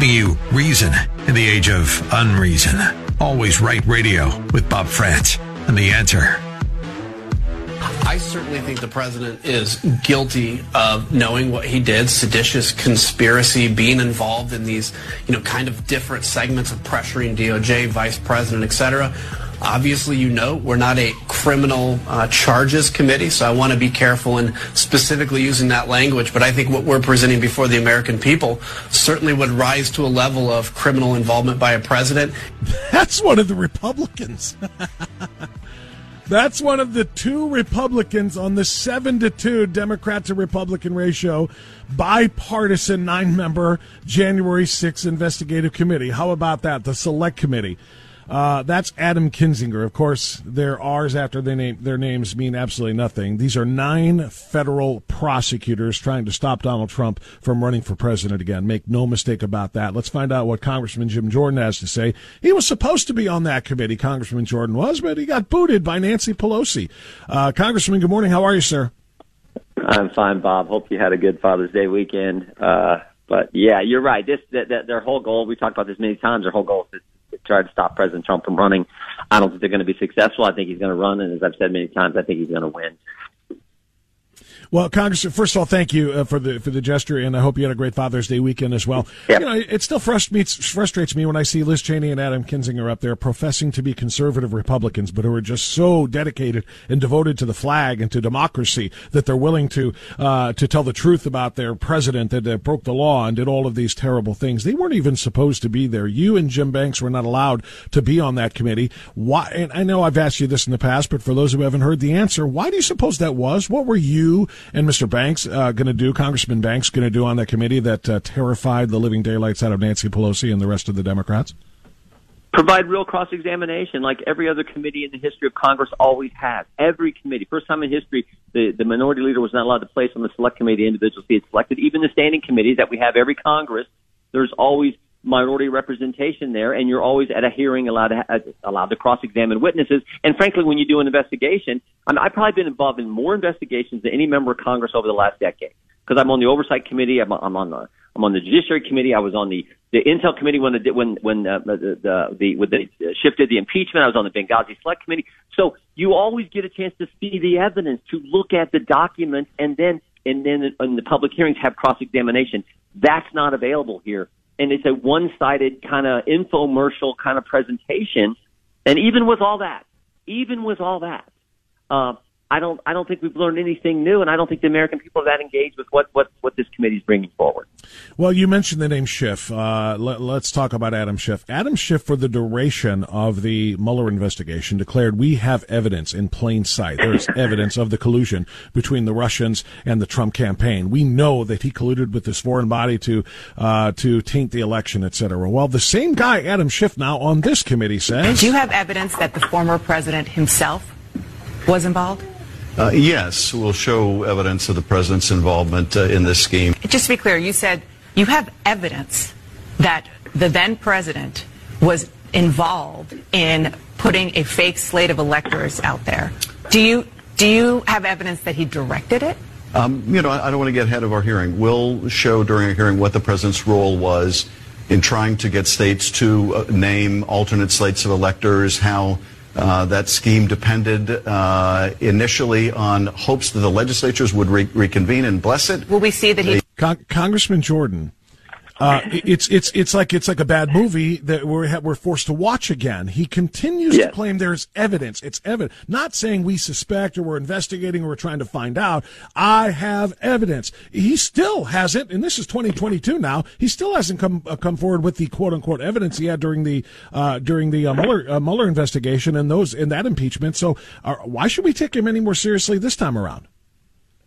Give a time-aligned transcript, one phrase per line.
[0.00, 0.90] giving you reason
[1.26, 2.80] in the age of unreason.
[3.20, 5.38] Always right radio with Bob Frantz
[5.68, 6.40] and the answer.
[8.06, 14.00] I certainly think the president is guilty of knowing what he did, seditious conspiracy, being
[14.00, 14.94] involved in these,
[15.26, 19.12] you know, kind of different segments of pressuring DOJ, vice president, et cetera.
[19.62, 23.90] Obviously, you know, we're not a criminal uh, charges committee, so I want to be
[23.90, 26.32] careful in specifically using that language.
[26.32, 28.60] But I think what we're presenting before the American people
[28.90, 32.32] certainly would rise to a level of criminal involvement by a president.
[32.92, 34.56] That's one of the Republicans.
[36.30, 41.48] That's one of the two Republicans on the seven to two Democrat to Republican ratio,
[41.90, 46.10] bipartisan nine member January 6th investigative committee.
[46.10, 46.84] How about that?
[46.84, 47.78] The select committee.
[48.30, 49.84] Uh, that's Adam Kinzinger.
[49.84, 53.38] Of course, their R's after their, name, their names mean absolutely nothing.
[53.38, 58.68] These are nine federal prosecutors trying to stop Donald Trump from running for president again.
[58.68, 59.94] Make no mistake about that.
[59.94, 62.14] Let's find out what Congressman Jim Jordan has to say.
[62.40, 65.82] He was supposed to be on that committee, Congressman Jordan was, but he got booted
[65.82, 66.88] by Nancy Pelosi.
[67.28, 68.30] Uh, Congressman, good morning.
[68.30, 68.92] How are you, sir?
[69.76, 70.68] I'm fine, Bob.
[70.68, 72.52] Hope you had a good Father's Day weekend.
[72.60, 74.24] Uh, but yeah, you're right.
[74.24, 75.46] This their whole goal.
[75.46, 76.44] We talked about this many times.
[76.44, 77.00] Their whole goal is
[77.46, 78.86] try to stop President Trump from running.
[79.30, 80.44] I don't think they're going to be successful.
[80.44, 82.48] I think he's going to run, and as I've said many times, I think he's
[82.48, 82.98] going to win.
[84.72, 87.40] Well, Congressman, first of all, thank you uh, for the for the gesture, and I
[87.40, 89.04] hope you had a great Father's Day weekend as well.
[89.28, 89.40] Yep.
[89.40, 92.88] You know, it still frustrates frustrates me when I see Liz Cheney and Adam Kinzinger
[92.88, 97.36] up there professing to be conservative Republicans, but who are just so dedicated and devoted
[97.38, 101.26] to the flag and to democracy that they're willing to uh, to tell the truth
[101.26, 104.62] about their president that uh, broke the law and did all of these terrible things.
[104.62, 106.06] They weren't even supposed to be there.
[106.06, 108.92] You and Jim Banks were not allowed to be on that committee.
[109.16, 109.50] Why?
[109.52, 111.80] And I know I've asked you this in the past, but for those who haven't
[111.80, 113.68] heard the answer, why do you suppose that was?
[113.68, 115.08] What were you and Mr.
[115.08, 118.20] Banks uh, going to do, Congressman Banks going to do on that committee that uh,
[118.22, 121.54] terrified the living daylights out of Nancy Pelosi and the rest of the Democrats?
[122.52, 126.66] Provide real cross examination like every other committee in the history of Congress always has.
[126.78, 127.46] Every committee.
[127.48, 130.30] First time in history, the, the minority leader was not allowed to place on the
[130.34, 131.78] select committee the individuals he had selected.
[131.78, 133.86] Even the standing committees that we have every Congress,
[134.32, 134.94] there's always
[135.30, 139.20] minority representation there, and you're always at a hearing allowed to uh, allowed to cross
[139.22, 140.02] examine witnesses.
[140.22, 143.34] And frankly, when you do an investigation, I mean, I've probably been involved in more
[143.34, 145.72] investigations than any member of Congress over the last decade
[146.06, 147.20] because I'm on the oversight committee.
[147.20, 149.14] I'm, I'm on the I'm on the judiciary committee.
[149.14, 152.56] I was on the the intel committee when the when when uh, the the, the
[152.56, 152.90] when they
[153.22, 154.04] shifted the impeachment.
[154.04, 155.26] I was on the Benghazi select committee.
[155.56, 159.50] So you always get a chance to see the evidence, to look at the documents,
[159.58, 162.64] and then and then in the public hearings have cross examination.
[162.94, 164.28] That's not available here
[164.60, 168.36] and it's a one-sided kind of infomercial kind of presentation.
[168.84, 169.86] And even with all that,
[170.26, 171.24] even with all that,
[171.88, 172.12] uh,
[172.50, 174.98] I don't I don't think we've learned anything new, and I don't think the American
[174.98, 177.68] people are that engaged with what what what this committee is bringing forward.
[178.16, 179.52] Well, you mentioned the name Schiff.
[179.52, 181.44] Uh, let, us talk about Adam Schiff.
[181.48, 186.64] Adam Schiff, for the duration of the Mueller investigation, declared we have evidence in plain
[186.64, 186.98] sight.
[186.98, 190.90] There's evidence of the collusion between the Russians and the Trump campaign.
[190.90, 193.22] We know that he colluded with this foreign body to
[193.56, 195.48] uh, to taint the election, etc.
[195.48, 199.14] Well, the same guy, Adam Schiff, now on this committee says, "Do you have evidence
[199.18, 200.92] that the former president himself
[201.68, 202.24] was involved?"
[202.78, 206.74] Uh, yes, we'll show evidence of the president's involvement uh, in this scheme.
[206.86, 207.82] Just to be clear, you said
[208.14, 209.34] you have evidence
[209.78, 211.44] that the then president
[211.80, 216.32] was involved in putting a fake slate of electors out there.
[216.70, 219.36] Do you do you have evidence that he directed it?
[219.74, 221.58] Um, you know, I, I don't want to get ahead of our hearing.
[221.58, 224.48] We'll show during a hearing what the president's role was
[224.88, 229.18] in trying to get states to uh, name alternate slates of electors, how
[229.60, 235.42] uh, that scheme depended uh, initially on hopes that the legislatures would re- reconvene and
[235.42, 235.88] bless it.
[235.88, 236.62] Will we see that he?
[236.76, 238.12] Con- Congressman Jordan,
[238.80, 242.32] uh, it's it's it's like it's like a bad movie that we're we're forced to
[242.32, 243.08] watch again.
[243.08, 244.06] He continues yes.
[244.06, 245.22] to claim there's evidence.
[245.22, 245.74] It's evidence.
[245.86, 249.04] Not saying we suspect or we're investigating or we're trying to find out.
[249.36, 250.72] I have evidence.
[250.90, 253.44] He still hasn't, and this is 2022 now.
[253.58, 256.64] He still hasn't come uh, come forward with the quote unquote evidence he had during
[256.64, 260.56] the uh, during the uh, Mueller uh, Mueller investigation and those in that impeachment.
[260.56, 263.46] So uh, why should we take him any more seriously this time around?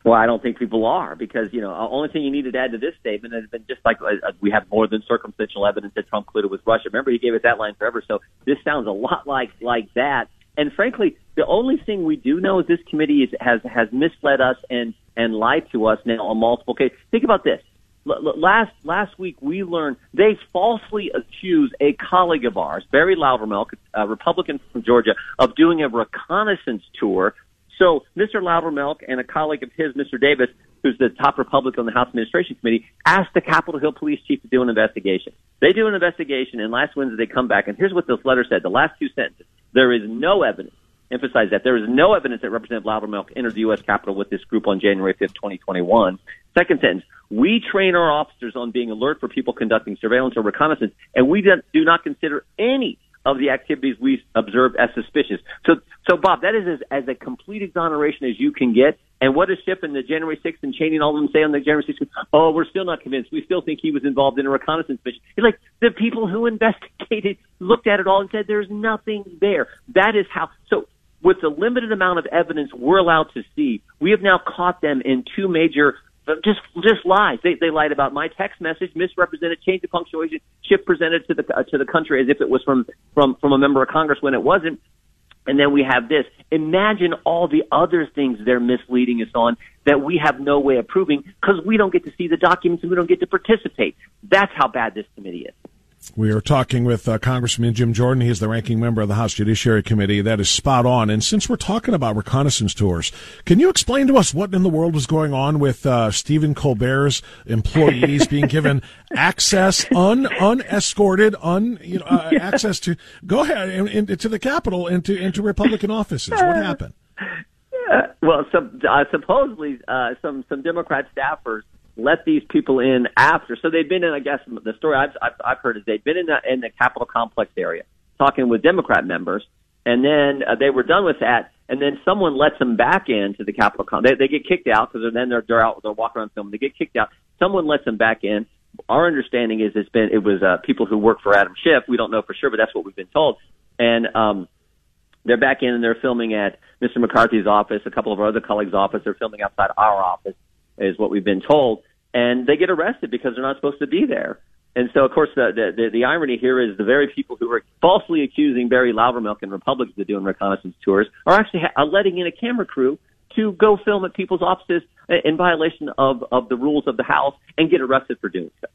[0.03, 2.57] Well, I don't think people are because you know the only thing you need to
[2.57, 5.93] add to this statement has been just like uh, we have more than circumstantial evidence
[5.95, 6.89] that Trump colluded with Russia.
[6.91, 8.03] Remember, he gave us that line forever.
[8.05, 10.27] So this sounds a lot like like that.
[10.57, 14.41] And frankly, the only thing we do know is this committee is, has has misled
[14.41, 16.97] us and and lied to us now on multiple cases.
[17.11, 17.61] Think about this.
[18.05, 23.69] L- last last week we learned they falsely accused a colleague of ours, Barry Loudermilk,
[23.93, 27.35] a Republican from Georgia, of doing a reconnaissance tour
[27.77, 28.35] so Mr.
[28.35, 30.19] Loudermilk and a colleague of his, Mr.
[30.19, 30.47] Davis,
[30.81, 34.41] who's the top Republican on the House Administration Committee, asked the Capitol Hill Police Chief
[34.41, 35.33] to do an investigation.
[35.61, 38.45] They do an investigation, and last Wednesday they come back, and here's what this letter
[38.47, 38.63] said.
[38.63, 39.45] The last two sentences.
[39.73, 40.75] There is no evidence
[41.13, 43.81] emphasize that there is no evidence that Representative Loudermilk entered the U.S.
[43.81, 46.19] Capitol with this group on January 5th, 2021.
[46.57, 50.93] Second sentence, we train our officers on being alert for people conducting surveillance or reconnaissance,
[51.15, 55.39] and we do not consider any of the activities we observed as suspicious.
[55.65, 55.75] So,
[56.09, 58.99] so Bob, that is as, as a complete exoneration as you can get.
[59.21, 61.43] And what does Schiff and the January 6th and Cheney and all of them say
[61.43, 62.07] on the January 6th?
[62.33, 63.31] Oh, we're still not convinced.
[63.31, 65.21] We still think he was involved in a reconnaissance mission.
[65.37, 69.69] It's like the people who investigated looked at it all and said there's nothing there.
[69.95, 70.49] That is how.
[70.69, 70.87] So
[71.23, 75.01] with the limited amount of evidence we're allowed to see, we have now caught them
[75.05, 75.95] in two major
[76.43, 77.39] just just lies.
[77.43, 81.45] They they lied about my text message, misrepresented, changed the punctuation, Schiff presented to the
[81.55, 84.19] uh, to the country as if it was from from from a member of Congress
[84.21, 84.79] when it wasn't.
[85.45, 86.25] And then we have this.
[86.51, 90.87] Imagine all the other things they're misleading us on that we have no way of
[90.87, 93.97] proving because we don't get to see the documents and we don't get to participate.
[94.23, 95.71] That's how bad this committee is.
[96.15, 98.21] We are talking with uh, Congressman Jim Jordan.
[98.21, 100.21] He is the ranking member of the House Judiciary Committee.
[100.21, 101.09] That is spot on.
[101.09, 103.11] And since we're talking about reconnaissance tours,
[103.45, 106.53] can you explain to us what in the world was going on with uh, Stephen
[106.53, 108.81] Colbert's employees being given
[109.15, 112.47] access, un unescorted, un you know, uh, yeah.
[112.47, 112.95] access to
[113.25, 116.31] go ahead and, and, to the Capitol and to into Republican offices?
[116.31, 116.93] What happened?
[118.21, 121.61] well, some, uh, supposedly uh, some some Democrat staffers
[121.95, 123.57] let these people in after.
[123.61, 126.17] So they've been in, I guess, the story I've, I've, I've heard is they've been
[126.17, 127.83] in the, in the Capitol complex area
[128.17, 129.45] talking with Democrat members,
[129.85, 133.43] and then uh, they were done with that, and then someone lets them back into
[133.43, 133.85] the Capitol.
[133.85, 136.51] Com- they, they get kicked out because then they're, they're out, they're walking around filming.
[136.51, 137.09] They get kicked out.
[137.39, 138.45] Someone lets them back in.
[138.89, 141.83] Our understanding is it's been it was uh, people who work for Adam Schiff.
[141.87, 143.37] We don't know for sure, but that's what we've been told.
[143.77, 144.47] And um,
[145.25, 146.97] they're back in and they're filming at Mr.
[146.97, 149.01] McCarthy's office, a couple of our other colleagues' office.
[149.03, 150.33] They're filming outside our office
[150.77, 151.83] is what we've been told,
[152.13, 154.39] and they get arrested because they're not supposed to be there.
[154.75, 157.63] And so, of course, the, the, the irony here is the very people who are
[157.79, 162.25] falsely accusing Barry Loudermilk and Republicans of doing reconnaissance tours are actually ha- letting in
[162.25, 162.97] a camera crew
[163.35, 164.81] to go film at people's offices
[165.23, 168.67] in violation of, of the rules of the House and get arrested for doing so.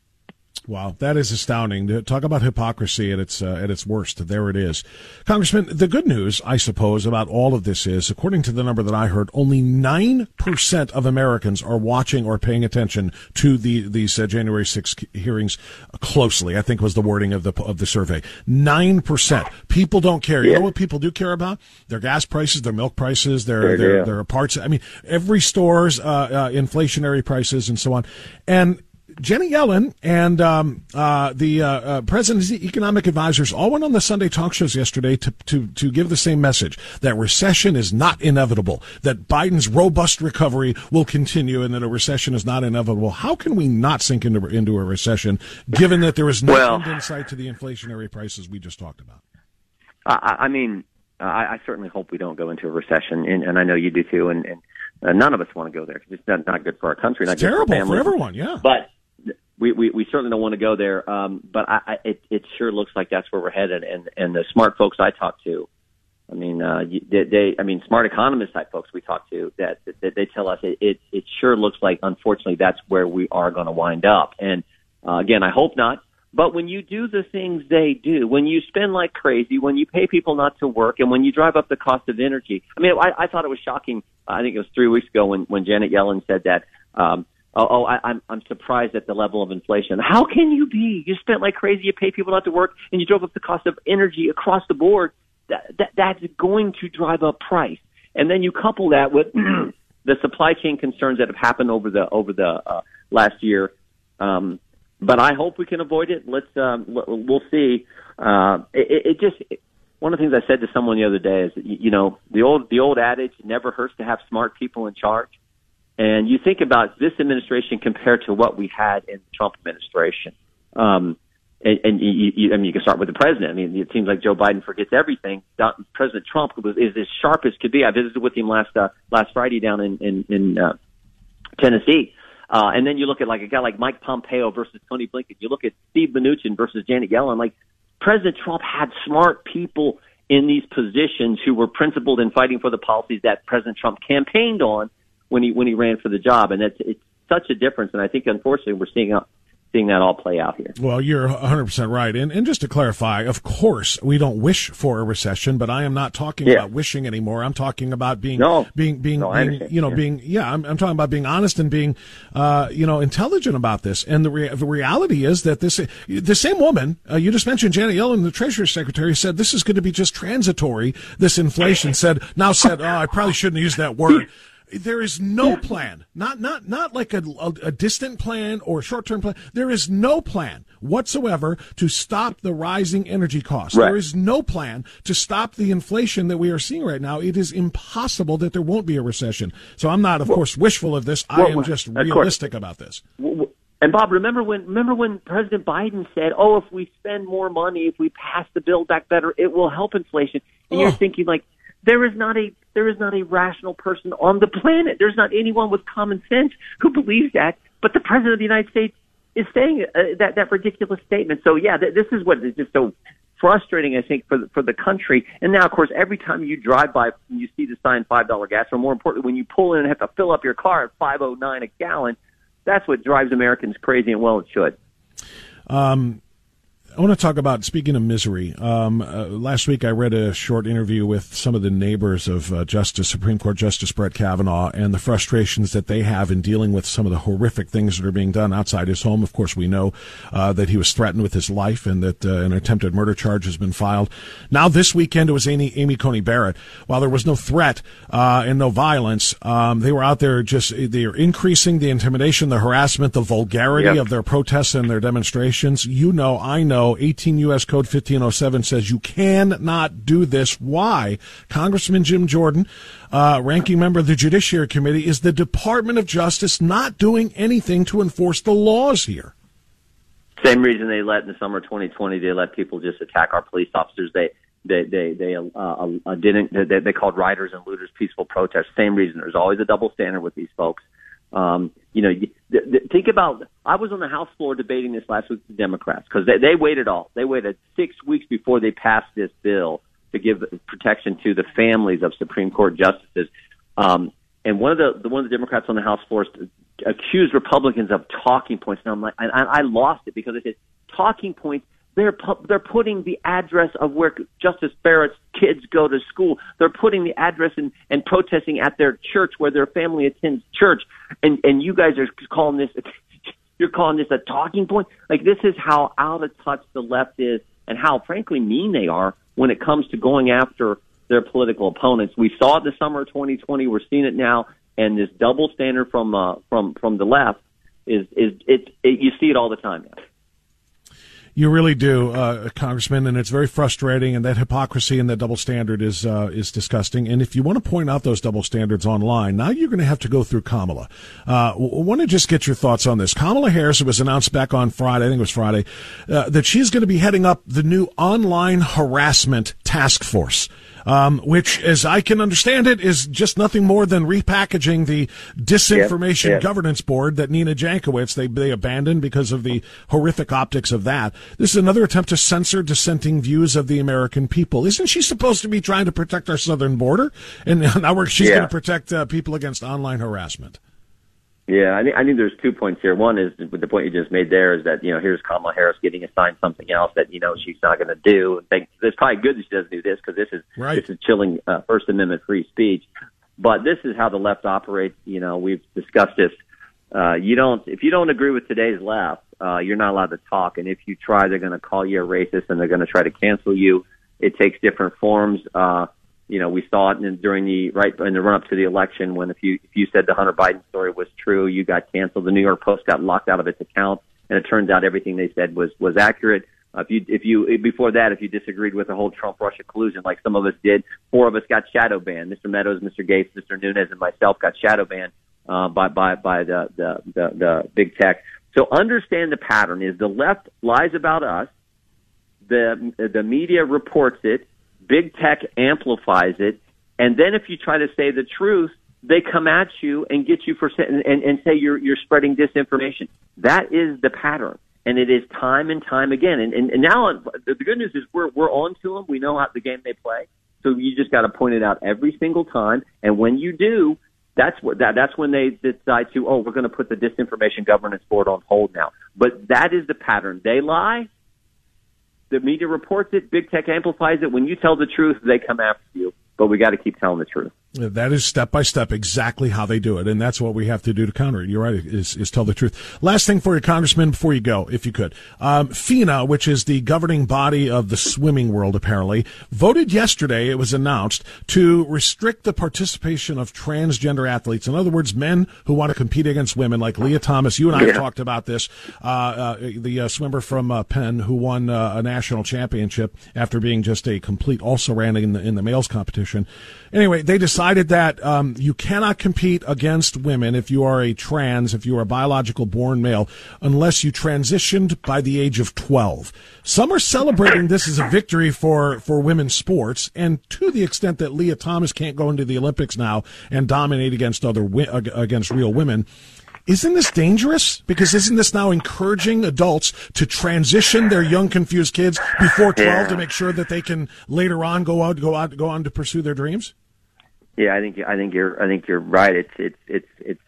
[0.68, 2.04] Wow, that is astounding.
[2.04, 4.28] Talk about hypocrisy at its uh, at its worst.
[4.28, 4.84] There it is,
[5.24, 5.66] Congressman.
[5.74, 8.94] The good news, I suppose, about all of this is, according to the number that
[8.94, 14.18] I heard, only nine percent of Americans are watching or paying attention to the these
[14.18, 15.56] uh, January 6th hearings
[16.00, 16.54] closely.
[16.54, 18.20] I think was the wording of the of the survey.
[18.46, 19.48] Nine percent.
[19.68, 20.44] People don't care.
[20.44, 21.58] You know what people do care about?
[21.88, 24.58] Their gas prices, their milk prices, their their, their parts.
[24.58, 28.04] I mean, every store's uh, uh, inflationary prices and so on.
[28.46, 28.82] And
[29.20, 34.00] Jenny Yellen and um, uh, the uh, uh, president's economic advisors all went on the
[34.00, 38.20] Sunday talk shows yesterday to, to, to give the same message that recession is not
[38.20, 43.10] inevitable, that Biden's robust recovery will continue, and that a recession is not inevitable.
[43.10, 45.38] How can we not sink into, into a recession,
[45.70, 48.78] given that there is no well, end in sight to the inflationary prices we just
[48.78, 49.20] talked about?
[50.06, 50.84] I, I mean,
[51.20, 53.90] I, I certainly hope we don't go into a recession, and, and I know you
[53.90, 54.62] do too, and, and
[55.02, 55.94] uh, none of us want to go there.
[55.98, 57.26] Because it's not, not good for our country.
[57.26, 58.34] Not it's terrible for, for, everyone.
[58.34, 58.90] Yeah, but
[59.58, 61.08] we, we, we certainly don't want to go there.
[61.08, 63.84] Um, but I, I, it, it sure looks like that's where we're headed.
[63.84, 65.68] And, and the smart folks I talk to,
[66.30, 69.80] I mean, uh, they, they, I mean, smart economist type folks we talk to that,
[70.02, 73.50] that they tell us it, it, it sure looks like, unfortunately, that's where we are
[73.50, 74.34] going to wind up.
[74.38, 74.62] And,
[75.06, 76.02] uh, again, I hope not.
[76.34, 79.86] But when you do the things they do, when you spend like crazy, when you
[79.86, 82.80] pay people not to work, and when you drive up the cost of energy, I
[82.82, 84.02] mean, I, I thought it was shocking.
[84.26, 87.24] I think it was three weeks ago when, when Janet Yellen said that, um,
[87.58, 89.98] oh, oh I, I'm I'm surprised at the level of inflation.
[89.98, 91.02] How can you be?
[91.06, 91.82] You spent like crazy.
[91.84, 94.62] You pay people not to work, and you drove up the cost of energy across
[94.68, 95.12] the board.
[95.48, 97.78] That, that that's going to drive up price.
[98.14, 99.32] And then you couple that with
[100.04, 103.72] the supply chain concerns that have happened over the over the uh, last year.
[104.20, 104.60] Um,
[105.00, 106.24] but I hope we can avoid it.
[106.26, 107.86] Let's um, we'll see.
[108.18, 109.60] Uh, it, it just it,
[110.00, 112.42] one of the things I said to someone the other day is, you know, the
[112.42, 115.30] old the old adage never hurts to have smart people in charge.
[115.98, 120.32] And you think about this administration compared to what we had in the Trump administration.
[120.76, 121.16] Um,
[121.60, 123.50] and, and you, you, I mean, you can start with the president.
[123.50, 125.42] I mean, it seems like Joe Biden forgets everything.
[125.92, 127.84] President Trump was is as sharp as could be.
[127.84, 130.74] I visited with him last uh, last Friday down in in, in uh,
[131.60, 132.14] Tennessee.
[132.48, 135.36] Uh, and then you look at like a guy like Mike Pompeo versus Tony Blinken.
[135.40, 137.38] You look at Steve Mnuchin versus Janet Yellen.
[137.38, 137.54] Like
[138.00, 142.78] President Trump had smart people in these positions who were principled in fighting for the
[142.78, 144.90] policies that President Trump campaigned on
[145.28, 147.92] when he when he ran for the job, and it's it's such a difference.
[147.92, 149.18] And I think unfortunately we're seeing
[149.70, 150.72] seeing that all play out here.
[150.80, 152.16] Well, you're 100% right.
[152.16, 155.82] And, and just to clarify, of course, we don't wish for a recession, but I
[155.82, 156.54] am not talking Yeah.
[156.54, 157.44] about wishing anymore.
[157.44, 158.66] I'm talking about being, No.
[158.74, 159.94] being, being, No, being you know, Yeah.
[159.94, 161.96] being, yeah, I'm, I'm talking about being honest and being,
[162.34, 164.04] uh, you know, intelligent about this.
[164.04, 167.74] And the, rea- the reality is that this, the same woman, uh, you just mentioned
[167.74, 170.94] Janet Yellen, the Treasury Secretary, said this is going to be just transitory.
[171.18, 174.28] This inflation said, now said, oh, I probably shouldn't use that word.
[174.72, 179.06] There is no plan, not not not like a, a, a distant plan or short
[179.06, 179.34] term plan.
[179.52, 183.76] There is no plan whatsoever to stop the rising energy costs.
[183.76, 183.86] Right.
[183.86, 187.20] There is no plan to stop the inflation that we are seeing right now.
[187.20, 189.52] It is impossible that there won't be a recession.
[189.76, 191.24] So I'm not, of course, wishful of this.
[191.30, 192.04] I am just course.
[192.06, 193.02] realistic about this.
[193.80, 197.82] And Bob, remember when remember when President Biden said, "Oh, if we spend more money,
[197.82, 200.82] if we pass the Build Back Better, it will help inflation." And Oh.
[200.82, 201.44] you're thinking like,
[201.84, 204.96] there is not a there is not a rational person on the planet.
[204.98, 207.58] There's not anyone with common sense who believes that.
[207.80, 208.96] But the President of the United States
[209.34, 211.40] is saying uh, that that ridiculous statement.
[211.44, 212.92] So yeah, th- this is what is just so
[213.40, 215.26] frustrating, I think, for the, for the country.
[215.40, 218.28] And now, of course, every time you drive by and you see the sign five
[218.28, 220.54] dollar gas, or more importantly, when you pull in and have to fill up your
[220.54, 222.16] car at five oh nine a gallon,
[222.64, 224.76] that's what drives Americans crazy, and well, it should.
[226.98, 228.56] I want to talk about speaking of misery.
[228.58, 232.52] Um, uh, last week, I read a short interview with some of the neighbors of
[232.52, 236.72] uh, Justice Supreme Court Justice Brett Kavanaugh and the frustrations that they have in dealing
[236.72, 239.22] with some of the horrific things that are being done outside his home.
[239.22, 239.92] Of course, we know
[240.32, 243.44] uh, that he was threatened with his life and that uh, an attempted murder charge
[243.44, 244.10] has been filed.
[244.50, 246.56] Now, this weekend, it was Amy, Amy Coney Barrett.
[246.88, 250.74] While there was no threat uh, and no violence, um, they were out there just
[250.76, 253.98] they are increasing the intimidation, the harassment, the vulgarity Yep.
[253.98, 255.86] of their protests and their demonstrations.
[255.86, 257.64] You know, I know, 18 U.S.
[257.64, 260.60] Code 1507 says you cannot do this.
[260.60, 261.18] Why?
[261.48, 262.66] Congressman Jim Jordan,
[263.12, 267.84] uh, ranking member of the Judiciary Committee, is the Department of Justice not doing anything
[267.86, 269.34] to enforce the laws here?
[270.44, 273.68] Same reason they let in the summer 2020, they let people just attack our police
[273.74, 274.10] officers.
[274.14, 274.30] They
[274.64, 278.66] they they they uh, uh, didn't they, they called rioters and looters peaceful protests.
[278.76, 279.20] Same reason.
[279.20, 280.82] There's always a double standard with these folks.
[281.32, 283.42] Um, you know, th- th- think about.
[283.64, 286.38] I was on the House floor debating this last week with the Democrats because they,
[286.38, 287.10] they waited all.
[287.14, 289.82] They waited six weeks before they passed this bill
[290.12, 293.28] to give protection to the families of Supreme Court justices.
[293.76, 294.12] Um,
[294.44, 296.26] and one of the, the one of the Democrats on the House floor
[296.86, 298.82] accused Republicans of talking points.
[298.84, 300.54] And I'm like, I, I lost it because they said
[300.96, 301.66] talking points.
[301.98, 306.38] They're pu- they're putting the address of where Justice Barrett's kids go to school.
[306.58, 310.84] They're putting the address and and protesting at their church where their family attends church.
[311.24, 312.70] And and you guys are calling this
[313.58, 314.86] you're calling this a talking point.
[315.10, 318.86] Like this is how out of touch the left is, and how frankly mean they
[318.86, 320.78] are when it comes to going after
[321.08, 322.14] their political opponents.
[322.16, 323.66] We saw it the summer of 2020.
[323.66, 327.40] We're seeing it now, and this double standard from uh, from from the left
[327.88, 330.04] is is it, it you see it all the time now.
[331.38, 334.16] You really do, uh, Congressman, and it's very frustrating.
[334.16, 337.06] And that hypocrisy and that double standard is uh, is disgusting.
[337.06, 339.84] And if you want to point out those double standards online, now you're going to
[339.84, 340.88] have to go through Kamala.
[341.28, 343.14] Uh, want to just get your thoughts on this.
[343.14, 345.64] Kamala Harris, it was announced back on Friday, I think it was Friday,
[346.08, 350.48] uh, that she's going to be heading up the new online harassment task force.
[350.88, 356.24] Um, which, as I can understand it, is just nothing more than repackaging the disinformation
[356.24, 356.42] Yep, yep.
[356.42, 361.14] governance board that Nina Jankowicz they they abandoned because of the horrific optics of that.
[361.36, 364.64] This is another attempt to censor dissenting views of the American people.
[364.66, 367.12] Isn't she supposed to be trying to protect our southern border?
[367.46, 368.36] And now we're, she's Yeah.
[368.36, 370.58] going to protect uh, people against online harassment.
[371.48, 372.94] Yeah, I think, I think there's two points here.
[372.94, 375.78] One is the point you just made there is that you know here's Kamala Harris
[375.82, 378.36] getting assigned something else that you know she's not going to do.
[378.38, 380.74] And think it's probably good that she doesn't do this because this is Right.
[380.76, 382.84] this is chilling uh, First Amendment free speech.
[383.38, 384.96] But this is how the left operates.
[385.06, 386.32] You know, we've discussed this.
[386.94, 390.20] Uh, you don't if you don't agree with today's left, uh, you're not allowed to
[390.28, 390.58] talk.
[390.58, 392.86] And if you try, they're going to call you a racist and they're going to
[392.86, 393.86] try to cancel you.
[394.20, 395.40] It takes different forms.
[395.54, 395.86] Uh,
[396.28, 398.64] you know, we saw it in, during the right in the run up to the
[398.64, 401.90] election when if you if you said the Hunter Biden story was true, you got
[401.92, 402.26] canceled.
[402.26, 405.16] The New York Post got locked out of its account, and it turns out everything
[405.16, 406.44] they said was was accurate.
[406.74, 409.64] Uh, if you if you before that, if you disagreed with the whole Trump Russia
[409.64, 412.30] collusion, like some of us did, four of us got shadow banned.
[412.30, 412.50] Mr.
[412.50, 413.06] Meadows, Mr.
[413.06, 413.60] Gates, Mr.
[413.60, 415.12] Nunes, and myself got shadow banned
[415.48, 418.22] uh, by by by the, the the the big tech.
[418.56, 421.48] So understand the pattern is the left lies about us,
[422.48, 424.46] the the media reports it,
[424.88, 426.60] big tech amplifies it,
[426.98, 428.70] and then if you try to say the truth,
[429.02, 433.08] they come at you and get you for and, and, say you're you're spreading disinformation.
[433.36, 436.40] That is the pattern, and it is time and time again.
[436.40, 437.12] And and, and now
[437.46, 439.04] the the good news is we're we're on to them.
[439.08, 440.26] We know how the game they play,
[440.62, 442.82] so you just got to point it out every single time.
[443.02, 443.96] And when you do,
[444.36, 447.64] That's what that, that's when they decide to oh we're going to put the disinformation
[447.66, 448.92] governance board on hold now.
[449.16, 450.40] But that is the pattern.
[450.44, 451.08] They lie.
[452.30, 453.30] The media reports it.
[453.30, 454.32] Big tech amplifies it.
[454.32, 456.12] When you tell the truth, they come after you.
[456.36, 457.52] But we got to keep telling the truth.
[457.74, 460.80] That is step by step exactly how they do it, and that's what we have
[460.84, 461.50] to do to counter it.
[461.50, 462.98] You're right; is, is tell the truth.
[463.02, 466.64] Last thing for you, Congressman, before you go, if you could, um, FINA, which is
[466.64, 470.48] the governing body of the swimming world, apparently voted yesterday.
[470.48, 474.66] It was announced to restrict the participation of transgender athletes.
[474.66, 477.58] In other words, men who want to compete against women, like Lia Thomas.
[477.58, 477.92] You and I yeah.
[477.92, 478.70] talked about this.
[479.04, 483.60] Uh, uh, the uh, swimmer from uh, Penn who won uh, a national championship after
[483.60, 486.46] being just a complete also ran in the in the males competition.
[486.94, 491.74] Anyway, they decided that um, you cannot compete against women if you are a trans,
[491.74, 493.28] if you are a biological born male,
[493.60, 496.32] unless you transitioned by the age of 12.
[496.62, 501.18] Some are celebrating this as a victory for, for women's sports, and to the extent
[501.18, 504.64] that Lia Thomas can't go into the Olympics now and dominate against other
[505.12, 506.06] against real women.
[506.68, 507.80] Isn't this dangerous?
[507.80, 513.08] Because isn't this now encouraging adults to transition their young, confused kids before twelve yeah.
[513.08, 515.90] to make sure that they can later on go out, go out, go on to
[515.90, 516.74] pursue their dreams?
[517.58, 519.34] Yeah, I think I think you're I think you're right.
[519.34, 520.40] It's it's it's it's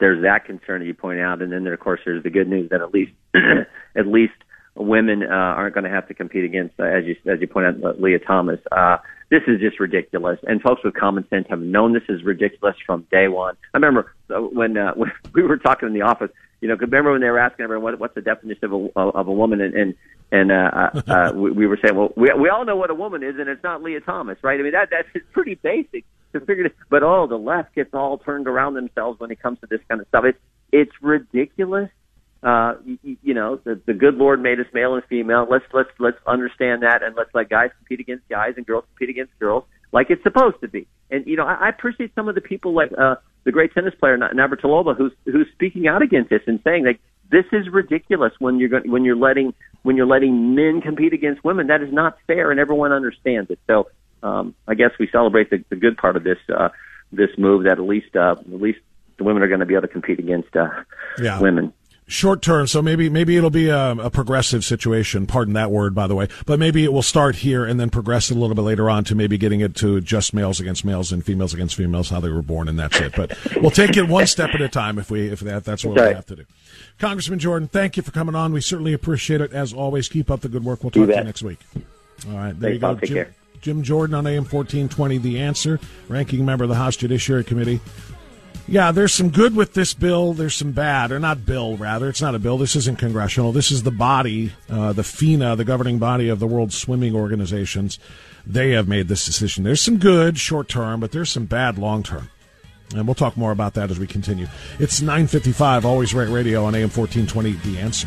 [0.00, 2.48] there's that concern that you point out, and then there, of course there's the good
[2.48, 3.12] news that at least
[3.96, 4.34] at least
[4.74, 7.66] women uh, aren't going to have to compete against, uh, as you as you point
[7.66, 8.58] out, Lia Thomas.
[8.72, 8.96] Uh,
[9.30, 13.06] this is just ridiculous, and folks with common sense have known this is ridiculous from
[13.12, 13.56] day one.
[13.72, 16.30] I remember uh, when uh, when we were talking in the office.
[16.62, 19.00] You know, could remember when they were asking everyone what, what's the definition of a
[19.00, 19.94] of a woman, and and
[20.32, 22.94] and uh, uh, uh we, we were saying, well, we we all know what a
[22.94, 24.58] woman is, and it's not Lia Thomas, right?
[24.58, 26.04] I mean, that that's pretty basic
[26.34, 26.76] it.
[26.90, 30.00] But oh, the left gets all turned around themselves when it comes to this kind
[30.00, 30.24] of stuff.
[30.24, 30.38] It's
[30.72, 31.90] it's ridiculous.
[32.42, 35.46] Uh, you, you know, the, the good Lord made us male and female.
[35.50, 39.10] Let's let's let's understand that, and let's let guys compete against guys and girls compete
[39.10, 40.86] against girls, like it's supposed to be.
[41.10, 43.94] And you know, I, I appreciate some of the people like uh, the great tennis
[43.98, 48.58] player Navratilova, who's who's speaking out against this and saying like this is ridiculous when
[48.58, 51.68] you're going, when you're letting when you're letting men compete against women.
[51.68, 53.58] That is not fair, and everyone understands it.
[53.66, 53.88] So
[54.22, 56.68] um, I guess we celebrate the, the good part of this uh,
[57.12, 58.80] this move that at least uh, at least
[59.18, 60.68] the women are going to be able to compete against uh,
[61.20, 61.40] yeah.
[61.40, 61.72] women
[62.06, 62.66] short term.
[62.66, 65.26] So maybe maybe it'll be a, a, progressive situation.
[65.26, 66.28] Pardon that word, by the way.
[66.44, 69.14] But maybe it will start here and then progress a little bit later on to
[69.14, 72.42] maybe getting it to just males against males and females against females, how they were
[72.42, 73.14] born, and that's it.
[73.16, 75.96] But we'll take it one step at a time if we if that that's what
[75.96, 76.44] we have to do.
[76.98, 78.52] Congressman Jordan, thank you for coming on.
[78.52, 80.08] We certainly appreciate it as always.
[80.08, 80.82] Keep up the good work.
[80.82, 81.58] We'll talk to you next week.
[82.28, 83.24] All right, there Thanks, you go.
[83.24, 83.34] Jim,
[83.66, 85.18] Jim Jordan on AM fourteen twenty.
[85.18, 87.80] The answer, ranking member of the House Judiciary Committee.
[88.68, 90.34] Yeah, there's some good with this bill.
[90.34, 92.08] There's some bad, or not bill, rather.
[92.08, 92.58] It's not a bill.
[92.58, 93.50] This isn't congressional.
[93.50, 97.98] This is the body, uh, the FINA, the governing body of the World Swimming Organizations.
[98.46, 99.64] They have made this decision.
[99.64, 102.30] There's some good short term, but there's some bad long term.
[102.94, 104.46] And we'll talk more about that as we continue.
[104.78, 108.06] It's 955, always right radio on AM 1420, The Answer.